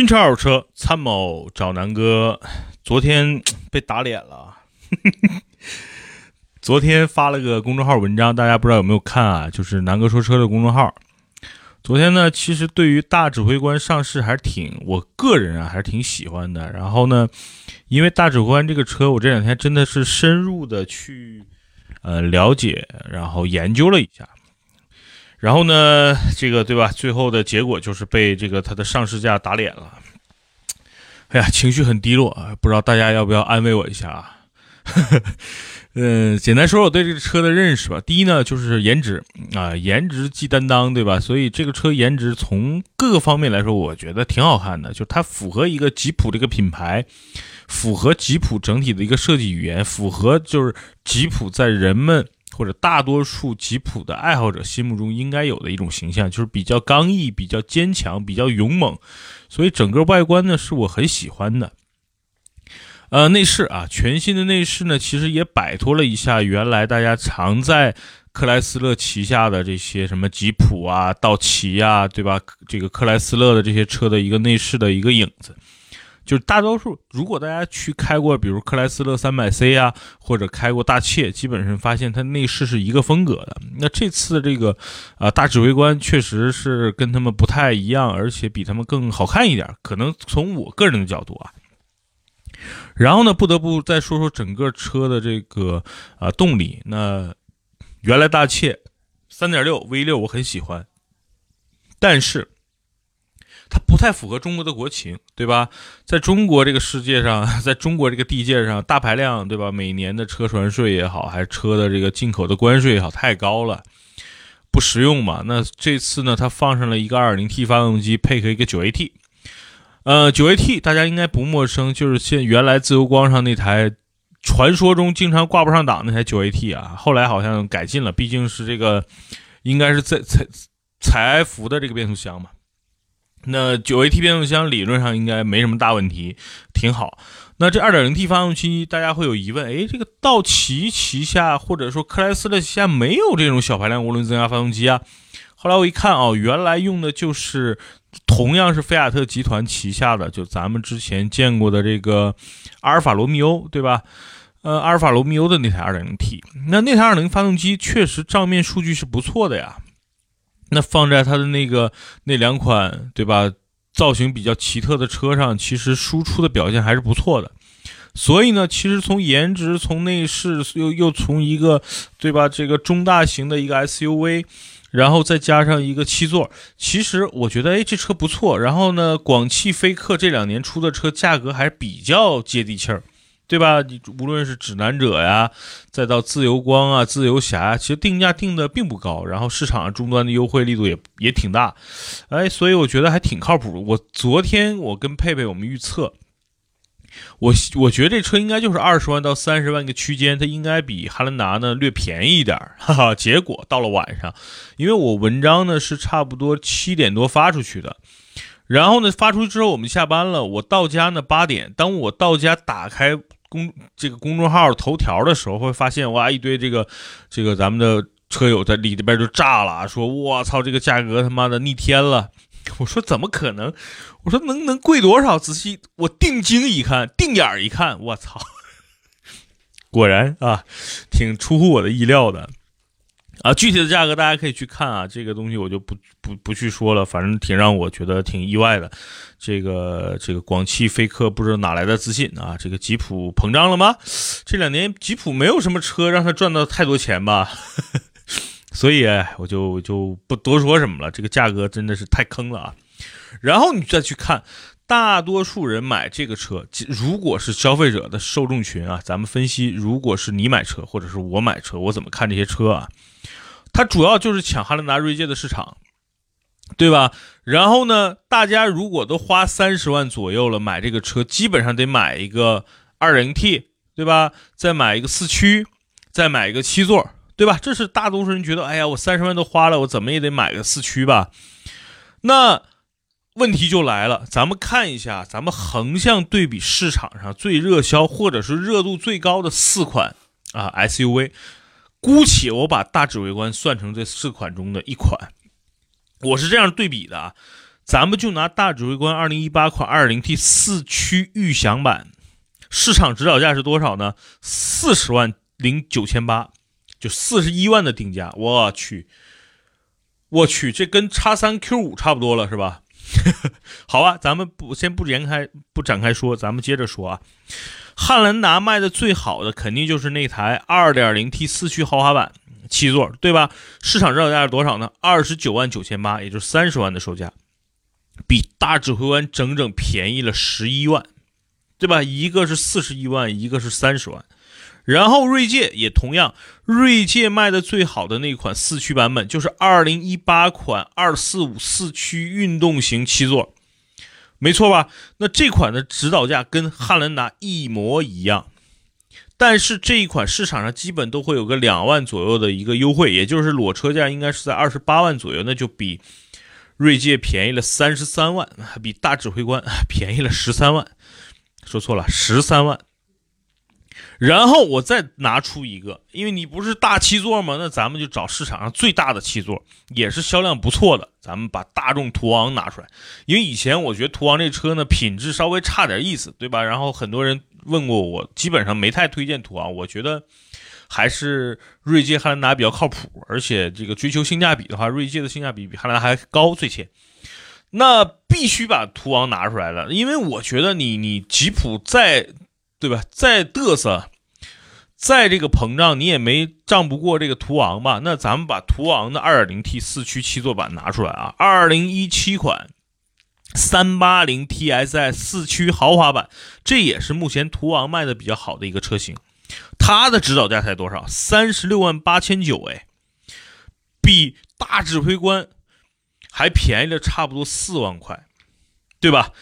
[0.00, 2.40] 新车二手车参谋找南哥，
[2.82, 4.56] 昨天 被打脸了。
[6.62, 9.50] 昨天发了个公众号文章，大家不知道有没有看啊？
[9.50, 10.94] 就是南哥说车的公众号。
[11.82, 16.72] 昨天呢，其实对于大指挥官上市还是挺，我个人啊还是挺喜欢的。
[16.72, 17.28] 然后呢，
[17.88, 21.44] 因为大指挥官这个车，我这两天真的是深入的去
[22.00, 24.26] 呃了解，然后研究了一下。
[25.40, 26.88] 然后呢，这个对吧？
[26.88, 29.98] 最后的结果就是被这个它的上市价打脸了。
[31.28, 32.54] 哎呀，情绪很低落啊！
[32.60, 34.36] 不知道大家要不要安慰我一下啊？
[35.94, 38.00] 嗯， 简单说说我对这个车的认识吧。
[38.04, 39.22] 第一呢，就是颜值
[39.54, 41.18] 啊，颜值即担当，对吧？
[41.20, 44.92] 所以这个车颜值从各个方面来说，我觉得挺好看的。
[44.92, 47.06] 就它符合一个吉普这个品牌，
[47.66, 52.26] 符合吉普整体的一个设计语言，符合就是吉普在人们。
[52.60, 58.98] 或者大多数吉普的爱好者心目中应该有的一种形象，就是比较刚毅、比较坚强、比较勇猛，
[59.48, 61.72] 所以整个外观呢是我很喜欢的。
[63.08, 67.96] 呃，内饰啊，全新的内饰呢，其实也摆脱了一下原来大家常在
[68.32, 72.38] 克莱斯勒旗下的这些什么吉普啊、道奇啊，对吧？
[72.68, 75.56] 这个克莱斯勒的这些车的一个内饰的一个影子。
[76.24, 83.56] 就是大多数，如果大家去开过，比如克莱斯勒三百 C 啊，或者开过大切，基本上发现它内饰是一个风格的。
[83.78, 84.76] 那这次这个，
[85.16, 89.74] 啊，大指挥官确实是跟他们不太一样，而且比他们更好看一点。
[89.82, 91.52] 可能从我个人的角度啊，
[92.94, 95.82] 然后呢，不得不再说说整个车的这个
[96.18, 96.80] 啊动力。
[96.84, 97.34] 那
[98.02, 98.78] 原来大切
[99.28, 100.86] 三点六 V 六我很喜欢，
[101.98, 102.48] 但是。
[103.70, 105.68] 它不太符合中国的国情，对吧？
[106.04, 109.70] 在中国这个世界上， 在中国这个地界上，大排量，对吧？
[109.70, 113.82] 每年的车船税也好，还是车的这个进口的关税也好，太高了，
[114.72, 115.42] 不实用嘛。
[115.46, 119.12] 那这次呢，它放上了一个 2.0T 发动机，配合一个 9AT。
[120.02, 123.92] 呃，9AT 大家应该不陌生，就是现原来自由光上那台
[124.42, 129.04] 传说中经常挂不上档那台 9AT 啊，后来好像改进了，毕竟是这个
[129.62, 130.46] 应该是在采
[131.00, 132.48] 采埃孚的这个变速箱嘛。
[133.44, 136.36] 那九 AT 变速箱理论上应该没什么大问题，
[136.74, 137.18] 挺好。
[137.58, 145.00] 那这二点零 T 发动机，大家会有疑问，哎，这个道奇旗下或者说克莱斯勒旗下没有这种小排量涡轮增压发动机啊？
[145.56, 147.78] 后来我一看哦，原来用的就是
[148.26, 152.34] 同样是菲亚特集团旗下的，就咱们之前见过的这个
[152.80, 154.02] 阿尔法罗密欧，对吧？
[154.62, 159.76] 呃，阿尔法罗密欧的那台二点零 T，那那台二点零发动机确实账面数据是不错的呀。
[160.70, 161.92] 那放在它的那个
[162.24, 163.50] 那两款对吧，
[163.92, 167.52] 造型比较奇特的车上，其实输出的表现还是不错的。
[168.14, 171.80] 所以呢，其实从颜值、从内饰，又又从一个
[172.18, 174.44] 对吧，这个中大型的一个 SUV，
[174.90, 178.58] 然后再加上一个七座，其实我觉得哎，这车不错。
[178.58, 183.04] 然后呢，广汽菲克这两年出的车价格还是比较接地气儿。
[183.50, 183.82] 对吧？
[183.82, 185.50] 你无论是指南者呀，
[185.90, 191.74] 再到自由光啊、自由侠，其实定价定的并不高，然后市场上终端的优惠力度也也挺大，
[192.28, 193.84] 哎，所以我觉得还挺靠谱。
[193.88, 196.12] 我昨天我跟佩佩我们预测，
[197.40, 203.14] 我我觉得这车应该就是二十万到三十万个区间，它应该比汉兰达呢略便宜一点，哈哈。
[203.16, 204.32] 结果到了晚上，
[204.76, 207.96] 因为我文章呢是差不多七点多发出去的。
[208.66, 210.44] 然后呢，发出去之后，我们下班了。
[210.44, 211.74] 我到家呢，八点。
[211.76, 213.18] 当我到家打开
[213.50, 216.88] 公这个公众号头条的时候，会发现哇，一堆这个
[217.28, 222.30] 这个咱们的车友在里边就炸了，说我操，这个价格他妈的逆天了。
[222.78, 223.74] 我说怎么可能？
[224.22, 225.38] 我说能能贵多少？
[225.38, 228.40] 仔细我定睛一看，定眼一看，我操，
[229.90, 230.64] 果然啊，
[231.10, 232.48] 挺出乎我的意料的。
[233.42, 238.90] 啊，具体的价格大家可以去看啊，这个东西我就不不不去说了，反正挺让我觉得挺意外的。
[239.38, 242.56] 这个这个广汽菲克不知道哪来的自信啊？
[242.58, 243.96] 这个吉普膨胀了吗？
[244.44, 247.48] 这两年吉普没有什么车让他赚到太多钱吧？
[248.72, 249.04] 所以
[249.38, 251.10] 我就就不多说什么了。
[251.10, 252.74] 这个价格真的是太坑了啊！
[253.40, 254.44] 然后你再去看，
[254.86, 262.88] 大多数人买这个车，如果是消费者的受众群啊，咱们分析，如果是你买车或者是我买车，我怎么看这些车啊？
[263.72, 265.76] 它主要就是抢汉兰达锐界的市场，
[266.76, 267.12] 对吧？
[267.44, 272.64] 然后呢，大家如果都花三十万左右了买这个车，基本上得买一个
[272.98, 274.32] 二零 T，对吧？
[274.54, 275.66] 再买一个四驱，
[276.12, 277.58] 再买一个七座，对吧？
[277.60, 281.30] 这是大多数人觉得，哎呀，我三十万都花了，我怎么也得买个四驱吧？
[282.22, 282.62] 那
[283.34, 290.14] 问题就来了，咱们看一下，咱们横向对比市场上最热销或者是热度最高的四款
[290.52, 291.32] 啊 SUV。
[292.00, 295.32] 姑且我把大指挥官算成这四款中的一款，
[296.22, 297.34] 我是这样对比的啊。
[297.84, 302.12] 咱们就拿大指挥官2018款 2.0T 四驱预享版，
[302.70, 304.14] 市场指导价是多少呢？
[304.40, 306.50] 四十万零九千八，
[307.00, 308.32] 就四十一万的定价。
[308.36, 309.08] 我去，
[310.28, 312.82] 我去，这跟叉三 Q 五差不多了，是吧？
[313.86, 317.20] 好吧，咱们不先不展开不展开说，咱们接着说啊。
[317.96, 322.32] 汉兰达卖的最好的肯定就是那台 2.0T 四驱豪华版
[322.68, 323.50] 七座，对吧？
[323.82, 324.90] 市场指导价是多少呢？
[325.00, 327.32] 二十九万九千八，也就是三十万的售价，
[328.26, 331.04] 比大指挥官整整便宜了十一万，
[331.80, 332.00] 对吧？
[332.02, 334.24] 一个是四十一万，一个是三十万。
[334.84, 336.34] 然后锐界也同样，
[336.64, 343.54] 锐界卖的最好的那款四驱版本就是2018款245四驱运动型七座，
[344.38, 344.88] 没错吧？
[345.18, 348.46] 那这款的指导价跟汉兰达一模一样，
[349.36, 356.00] 但是这一款市场上基本都会有个两万左右的一个优惠，也就是裸车价应该是在二十八万左右，那就比
[356.76, 358.48] 锐界便宜了三十三万，
[358.82, 360.86] 比大指挥官 便宜了十三万，
[361.70, 362.78] 说错了，十三万。
[364.18, 367.56] 然后我再拿出一个，因为你不是大七座吗？
[367.58, 369.62] 那咱们就找市场上最大的七座，
[369.94, 371.08] 也是销量不错的。
[371.20, 372.88] 咱们把大众途昂拿出来，
[373.26, 376.62] 因为以前我觉得途昂这车呢品质稍微差点意思，对吧？
[376.62, 379.74] 然后很多人问过我，基本上没太推荐途昂。
[379.74, 380.22] 我觉得
[380.88, 386.88] 还是锐界、汉兰达比较靠谱，而且这个追求性价比的话，锐界的性价比比汉兰达还高，最起。
[387.70, 392.28] 那必须把途昂拿出来了，因为我觉得你你吉普再
[392.78, 394.10] 对吧，再嘚瑟。
[394.96, 398.02] 再这个膨胀，你也没胀不过这个途昂吧？
[398.04, 402.68] 那咱们把途昂的 2.0T 四驱七座版拿出来啊，2017款
[403.54, 406.28] 380TSI 四驱豪华版，
[406.62, 409.16] 这也是目前途昂卖的比较好的一个车型。
[409.78, 411.06] 它的指导价才多少？
[411.08, 412.84] 三十六万八千九，哎，
[414.02, 415.48] 比大指挥官
[416.30, 418.26] 还便宜了差不多四万块，
[419.00, 419.32] 对吧？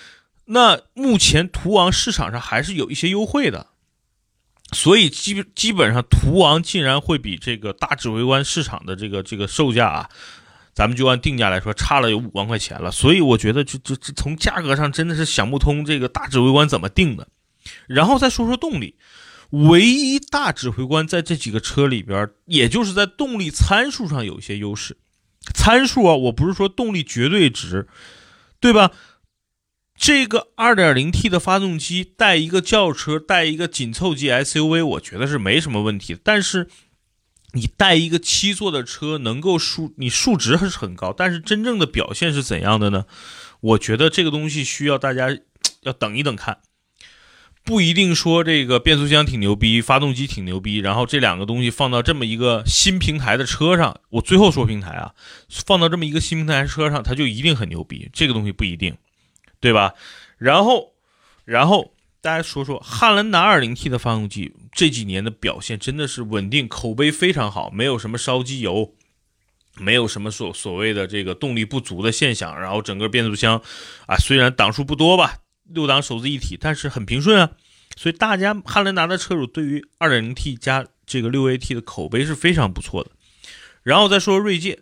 [0.46, 3.66] 那目前途昂市场上还是有一些优惠的。
[4.72, 10.10] 所以基基本上途昂竟然会比这个大指挥官市场的这个这个售价啊，
[10.74, 12.90] 咱们就按定价来说差了有五万块钱了。
[12.90, 17.28] 所以我觉得就就就从价格上真的是想不通这个大指挥官怎么定的。
[17.86, 18.96] 然后再说说动力，
[19.50, 24.98] 唯一大指挥官在这几个车里边，也就是在动力参数上有一些优势。
[25.54, 27.86] 参数啊，我不是说动力绝对值，
[28.60, 28.92] 对吧？
[29.96, 36.16] 这个 2.0T 的发动机带一个轿车，带一个紧凑级 SUV，我觉得是没什么问题。
[36.22, 36.68] 但是
[37.52, 43.06] 你带一个七座的车，能够数你数值还是很高，但是真正的表现是怎样的呢？
[43.60, 45.36] 我觉得这个东西需要大家
[45.82, 46.58] 要等一等看，
[47.68, 55.12] 不一定说这个变速箱挺牛逼，发动机挺牛逼，然后这两个东西放到这么一个新平台的车上，我最后说平台啊，
[55.50, 58.96] 放到这么一个新平台车上，它就一定很牛逼，这个东西不一定。
[59.60, 59.92] 对吧？
[60.38, 60.94] 然后，
[61.44, 61.92] 然后
[62.22, 68.94] 大家说说汉兰达 2.0T 的发动机这几年的表现真的是稳定，口碑非常好，没有什么烧机油，
[69.76, 72.58] 没有什么所所谓的这个动力不足的现象。
[72.58, 73.60] 然后整个变速箱
[74.06, 75.38] 啊，虽然档数不多吧，
[75.68, 77.50] 六档手自一体，但是很平顺啊。
[77.96, 83.10] 所以大家汉兰达的车主对于 2.0T 加这个 6AT 的口碑是非常不错的。
[83.82, 84.80] 然后再说锐界。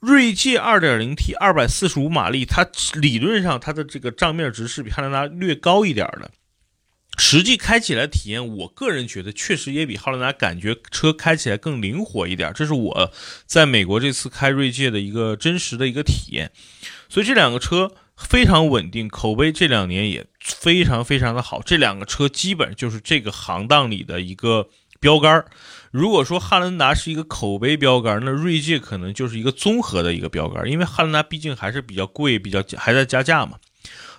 [0.00, 6.30] 锐界 2.0T 245马力，它理论上它的这个账面值是比汉兰达略高一点的，
[7.16, 13.10] 实际开起来体验，我个人觉得确实也比汉兰达感觉车开起来更灵活一点，这是我
[13.46, 16.52] 在美国这次开锐界的一个真实的一个体验。
[17.08, 24.68] 所以这两个车非常稳定，口碑这两年也非常非常的好，这两个车基本就是这个行当里的一个
[25.00, 25.44] 标杆。
[25.90, 33.58] 如果说汉兰达是一个口碑标杆，那锐界可能就是一个综合的一个标杆，因为汉兰达毕竟还是比较贵，比较还在加价嘛。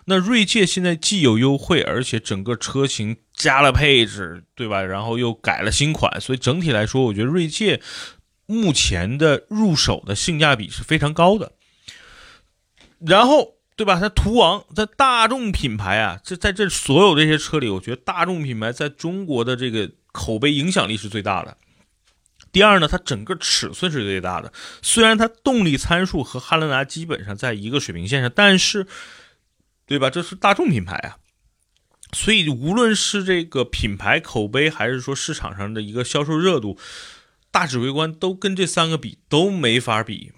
[0.06, 4.82] 那锐界现在既有优惠，而且整个车型加了配置，对吧？
[4.82, 7.82] 然后又改了新款，所以整体来说，我觉得锐界
[8.46, 11.52] 目前的入手的性价比是非常高的。
[13.00, 14.00] 然后，对吧？
[14.00, 21.58] 它途昂在大众品牌啊，这在这所有这些车里，我觉得大众品牌在中国的这个口碑影响力是最大的。
[22.54, 24.54] 第二呢，它整个尺寸是最大的。
[24.82, 28.88] 虽然它动力参数和汉兰达基本上在一个水平线上，但是，
[29.86, 30.10] 对吧？
[30.10, 31.18] 这是大众品牌啊，
[32.14, 36.80] 所以无论是这个品牌口碑，还是说市场上的一个销售热度，
[37.52, 40.32] 大指挥官都跟这三个比都没法比。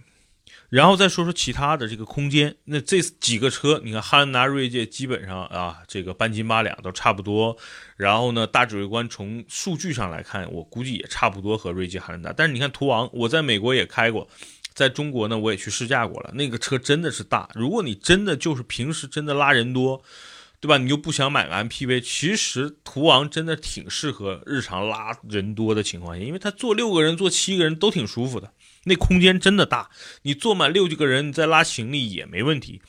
[0.70, 7.56] 然后再说说其他的这个空间，那这几个车，你看汉兰达、锐界基本上啊，这个半斤八两都差不多。
[7.96, 12.34] 然后呢，大指挥官从数据上来看，我估计也差不多和锐界、汉兰达。
[12.36, 14.28] 但是你看途昂，我在美国也开过，
[14.74, 17.50] 在中国呢，我也去试驾过了，那个车真的是大。
[17.56, 20.04] 如果你真的就是平时真的拉人多，
[20.60, 20.78] 对吧？
[20.78, 28.52] 你又不想买个 MPV，其实途昂真的挺适合日常拉人多的情况下，因为它坐六个人、坐七个人都挺舒服的，
[28.88, 29.90] 那空间真的大。
[30.24, 32.82] 你坐满六几个人，你再拉行李也没问题。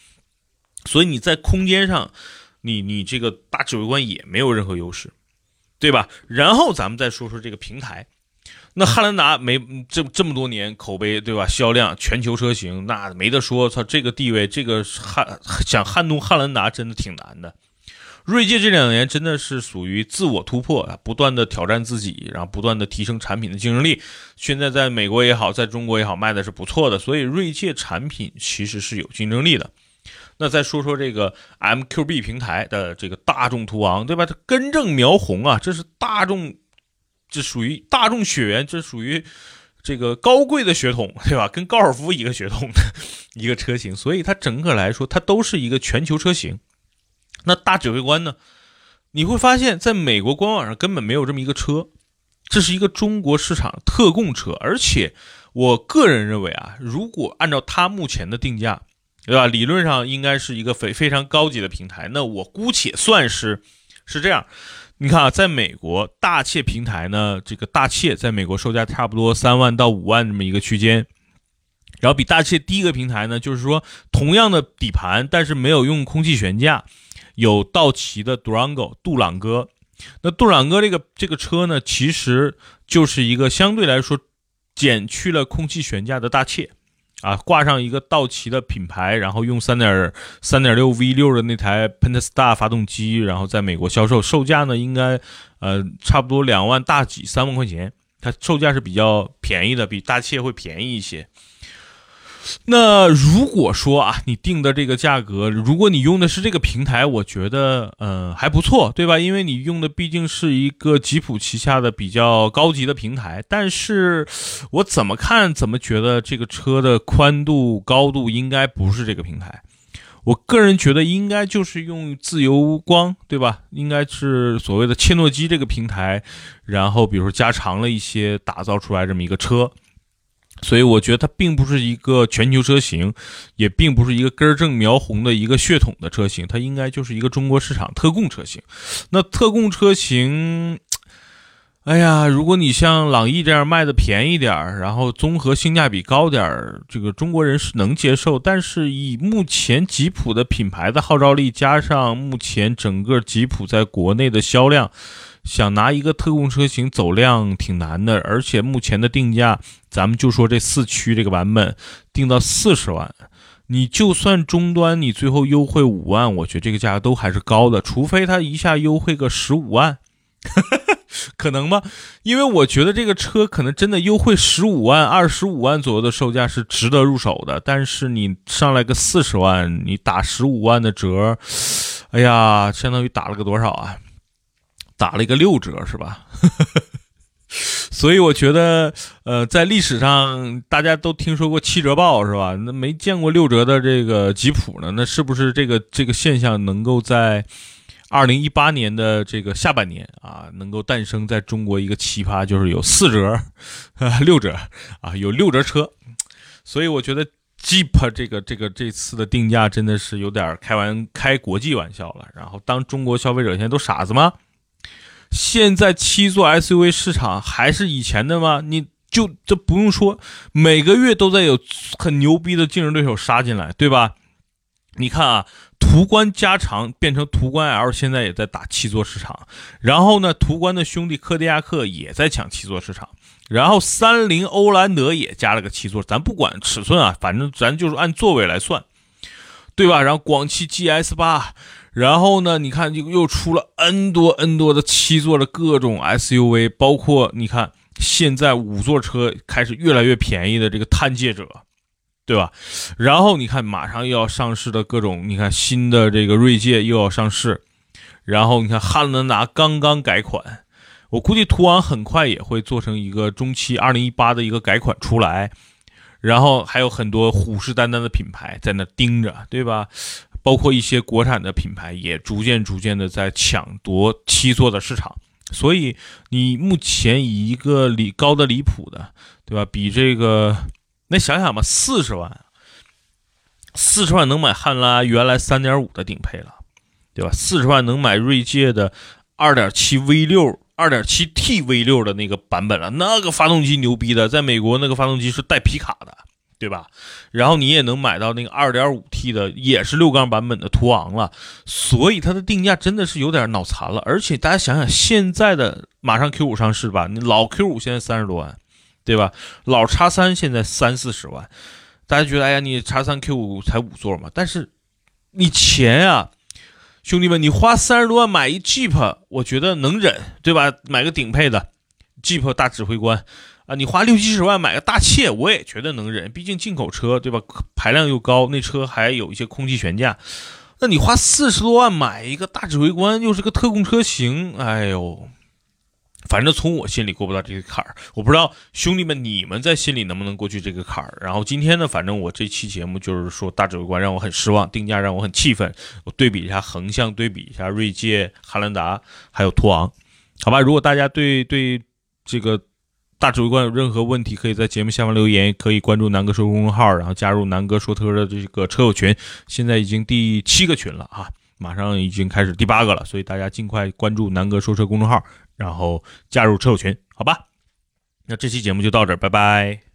[0.87, 2.11] 所以你在空间上，
[2.63, 5.13] 你你这个大指挥官也没有任何优势，
[5.79, 6.09] 对吧？
[6.27, 8.07] 然后咱们再说说这个平台。
[8.75, 11.47] 那汉兰达没这这么多年口碑对吧？
[11.47, 17.55] 销量全球车型那没得说，操这个地位，这个撼想撼动汉兰达真的挺难的。
[18.29, 24.03] 锐界这两年真的是属于自我突破啊，不断的挑战自己，然后不断的提升产品的竞争力。
[24.37, 29.71] 现在在美国也好，在中国也好，卖的是不错的，所以锐界产品其实是有竞争力的。
[30.37, 34.27] 那再说说这个 MQB 平台的这个大众途昂，对吧？
[34.27, 36.55] 它根正苗红啊，这是大众。
[37.31, 39.23] 这属于大众血缘，这属于
[39.83, 41.49] 这个高贵的血统，对吧？
[41.49, 42.81] 跟高尔夫一个血统的
[43.35, 46.59] 一个车型，所以它整个来说，它都是一个全球车型。
[47.45, 48.37] 那大指挥官呢？
[49.13, 51.89] 你会发现在美国官网上根本没有这么一个车，
[52.47, 54.53] 这是一个中国市场特供车。
[54.61, 55.15] 而且
[55.55, 58.83] 我个人认为啊，如果按照它目前的定价，
[59.25, 59.47] 对吧？
[59.47, 62.09] 理论上应该是一个非非常高级的平台。
[62.13, 63.63] 那我姑且算是
[64.05, 64.47] 是这样。
[64.99, 71.07] 你看啊，在美国大切平台呢，这个大切在美国售价差不多三万到五万这么一个区间，
[72.01, 76.85] 然后比大切低一个平台呢，就是说同样的底盘，但是没有用空气悬架，
[77.35, 79.69] 有道奇的 Durango 杜朗哥。
[80.23, 82.57] 那杜朗哥这个这个车呢，其实
[82.87, 84.19] 就是一个相对来说
[84.75, 86.71] 减去了空气悬架的大切。
[87.23, 95.21] 啊，挂上一个道奇的品牌，然后用三点三点六 V 六的那台 Pentastar 发动机，然后在美国销售，售价呢应该
[95.59, 101.29] 呃差不多两万大几三万块钱，它售价是比较便宜的，比大切会便宜一些。
[102.67, 109.19] 那如果说啊，你定的这个价格，如果你用的是这个平台，我觉得呃还不错，对吧？
[109.19, 113.45] 因为你用的毕竟是一个吉普旗下的比较高级的平台。
[113.49, 114.27] 但是
[114.71, 119.63] 我怎么看怎么觉得这个车的宽度高度应该不是这个平台。
[120.25, 123.61] 我个人觉得应该就是用自由光，对吧？
[123.71, 126.23] 应该是所谓的切诺基这个平台，
[126.65, 129.71] 然后比如说加长了一些，打造出来这么一个车。
[130.63, 133.13] 所以我觉得它并不是一个全球车型，
[133.57, 138.61] 也并不是一个根正苗红的一个血统的车型，它应该就是一个中国市场特供车型。
[139.11, 140.79] 那特供车型，
[141.85, 148.39] 哎呀，如果你像朗逸这样卖的便宜点儿，然后综合性价比高点儿，这个中国人是能接受。
[148.39, 154.91] 但是以目前吉普的品牌的号召力，加上目前整个吉普在国内的销量。
[155.49, 161.75] 想拿一个特供车型走量挺难的，而且目前的定价，咱们就说这四驱这个版本
[162.13, 163.15] 定到四十万，
[163.69, 169.97] 你就算终端你最后优惠五万，我觉得这个价格都还是高的，除非他一下优惠个十五万，
[171.39, 171.83] 可能吗？
[172.23, 181.39] 因为我觉得这个车可能真的优惠十五万、二十五万左右的售价是值得入手的，但是你上来个四十万，你打十五万的折，
[182.11, 183.97] 哎呀，相当于打了个多少啊？
[184.99, 186.27] 打了一个六折是吧？
[187.49, 188.93] 所以我觉得，
[189.25, 192.55] 呃，在历史上大家都听说过七折报是吧？
[192.57, 194.93] 那没见过六折的这个吉普呢？
[194.95, 197.47] 那是不是这个这个现象能够在
[198.11, 203.41] 二零一八年的这个下半年啊，能够诞生在中国一个奇葩，就是有四折、
[204.21, 204.55] 六折
[205.01, 205.91] 啊，有六折车。
[206.65, 207.27] 所以我觉得
[207.63, 212.29] Jeep 这个这个这次的定价真的是有点开玩开国际玩笑了。
[212.35, 214.35] 然后当中国消费者现在都傻子吗？
[215.31, 218.63] 现在七座 SUV 市场还是以前的吗？
[218.65, 220.19] 你就这不用说，
[220.53, 221.59] 每个月都在有
[221.99, 224.15] 很牛逼的竞争对手杀进来，对吧？
[224.97, 225.47] 你看啊，
[225.79, 229.47] 途观加长变成途观 L，现在也在打七座市场。
[229.81, 233.09] 然后呢，途观的兄弟柯迪亚克也在抢七座市场。
[233.49, 238.85] 然后三菱欧蓝德也加了个七座，咱不管尺寸啊，反正咱就是按座位来算，
[239.75, 240.03] 对吧？
[240.03, 241.55] 然后广汽 GS 八。
[241.99, 242.59] 然后呢？
[242.61, 251.49] 你看，又又出了 N 多 N 多的七座的各种 SUV，包括你看，现在五座车开始越来越便宜的这个探界者，
[252.25, 252.53] 对吧？
[252.97, 257.63] 然后你看，马上又要上市的各种，你看新的这个锐界又要上市，
[258.23, 260.61] 然后你看汉兰达刚刚改款，
[261.11, 265.51] 我估计途昂很快也会做成一个中期二零一八的一个改款出来，
[266.21, 269.89] 然后还有很多虎视眈眈的品牌在那盯着，对吧？
[270.43, 275.17] 包括一些国产的品牌也逐渐逐渐的在抢夺七座的市场，
[275.53, 275.97] 所以
[276.31, 279.13] 你目前以一个离高的离谱的，
[279.45, 279.65] 对吧？
[279.71, 280.57] 比这个
[281.09, 282.45] 那想想吧，四十万，
[283.75, 286.55] 四十万能买汉拉原来三点五的顶配了，
[287.15, 287.31] 对吧？
[287.33, 288.93] 四十万能买锐界的
[289.37, 296.17] 二点七 V 六、二点七 T V 六的那个版本了，那个发动机牛逼的，在美国那个发动机是带皮卡的。
[296.59, 296.87] 对吧？
[297.31, 301.31] 然后你也能买到那个二点五 T 的，也是六缸版本的途昂了，
[301.65, 304.03] 所以它的定价真的是有点脑残了。
[304.05, 308.57] 而且大家想想，现在的马上 Q 五上市吧，你老 Q 五现在三十多万，
[309.05, 309.33] 对吧？
[309.65, 311.49] 老叉三现在三四十万，
[312.09, 314.29] 大家觉得哎呀，你叉三 Q 五才五座嘛？
[314.35, 314.73] 但是
[315.31, 316.33] 你钱啊，
[317.05, 320.73] 兄弟们，你花三十多万买一 Jeep，我觉得能忍，对吧？
[320.89, 321.69] 买个顶配的
[322.21, 323.25] Jeep 大指挥官。
[323.69, 327.43] 啊，你花六七十万买个大切，我也觉得能忍，毕竟进口车，对吧？
[327.77, 330.17] 排量又高，那车还有一些空气悬架。
[330.81, 335.29] 那你花四十多万买一个大指挥官，又是个特供车型，哎呦，
[336.31, 337.95] 反正从我心里过不到这个坎儿。
[338.15, 341.19] 我不知道兄弟们你们在心里能不能过去这个坎儿。
[341.21, 345.75] 然后今天呢，反正我这期节目就是说大指挥官让我很失望，定价让我很气愤。
[346.05, 349.93] 我对比一下，横向对比一下锐界、汉兰达还有途昂，
[350.41, 350.59] 好吧？
[350.59, 351.83] 如果大家对对
[352.25, 352.59] 这个。
[353.19, 359.15] 大指挥官有任何问题，可以在节目下方留言，可以关注南哥说公众号，然后加入南哥说车的这个车友群，
[359.49, 365.23] 现在已经第七个群了啊，马上已经开始第八个了，所以大家尽快关注南哥说车公众号，
[365.57, 367.49] 然后加入车友群，好吧？
[368.27, 369.88] 那这期节目就到这儿，拜拜。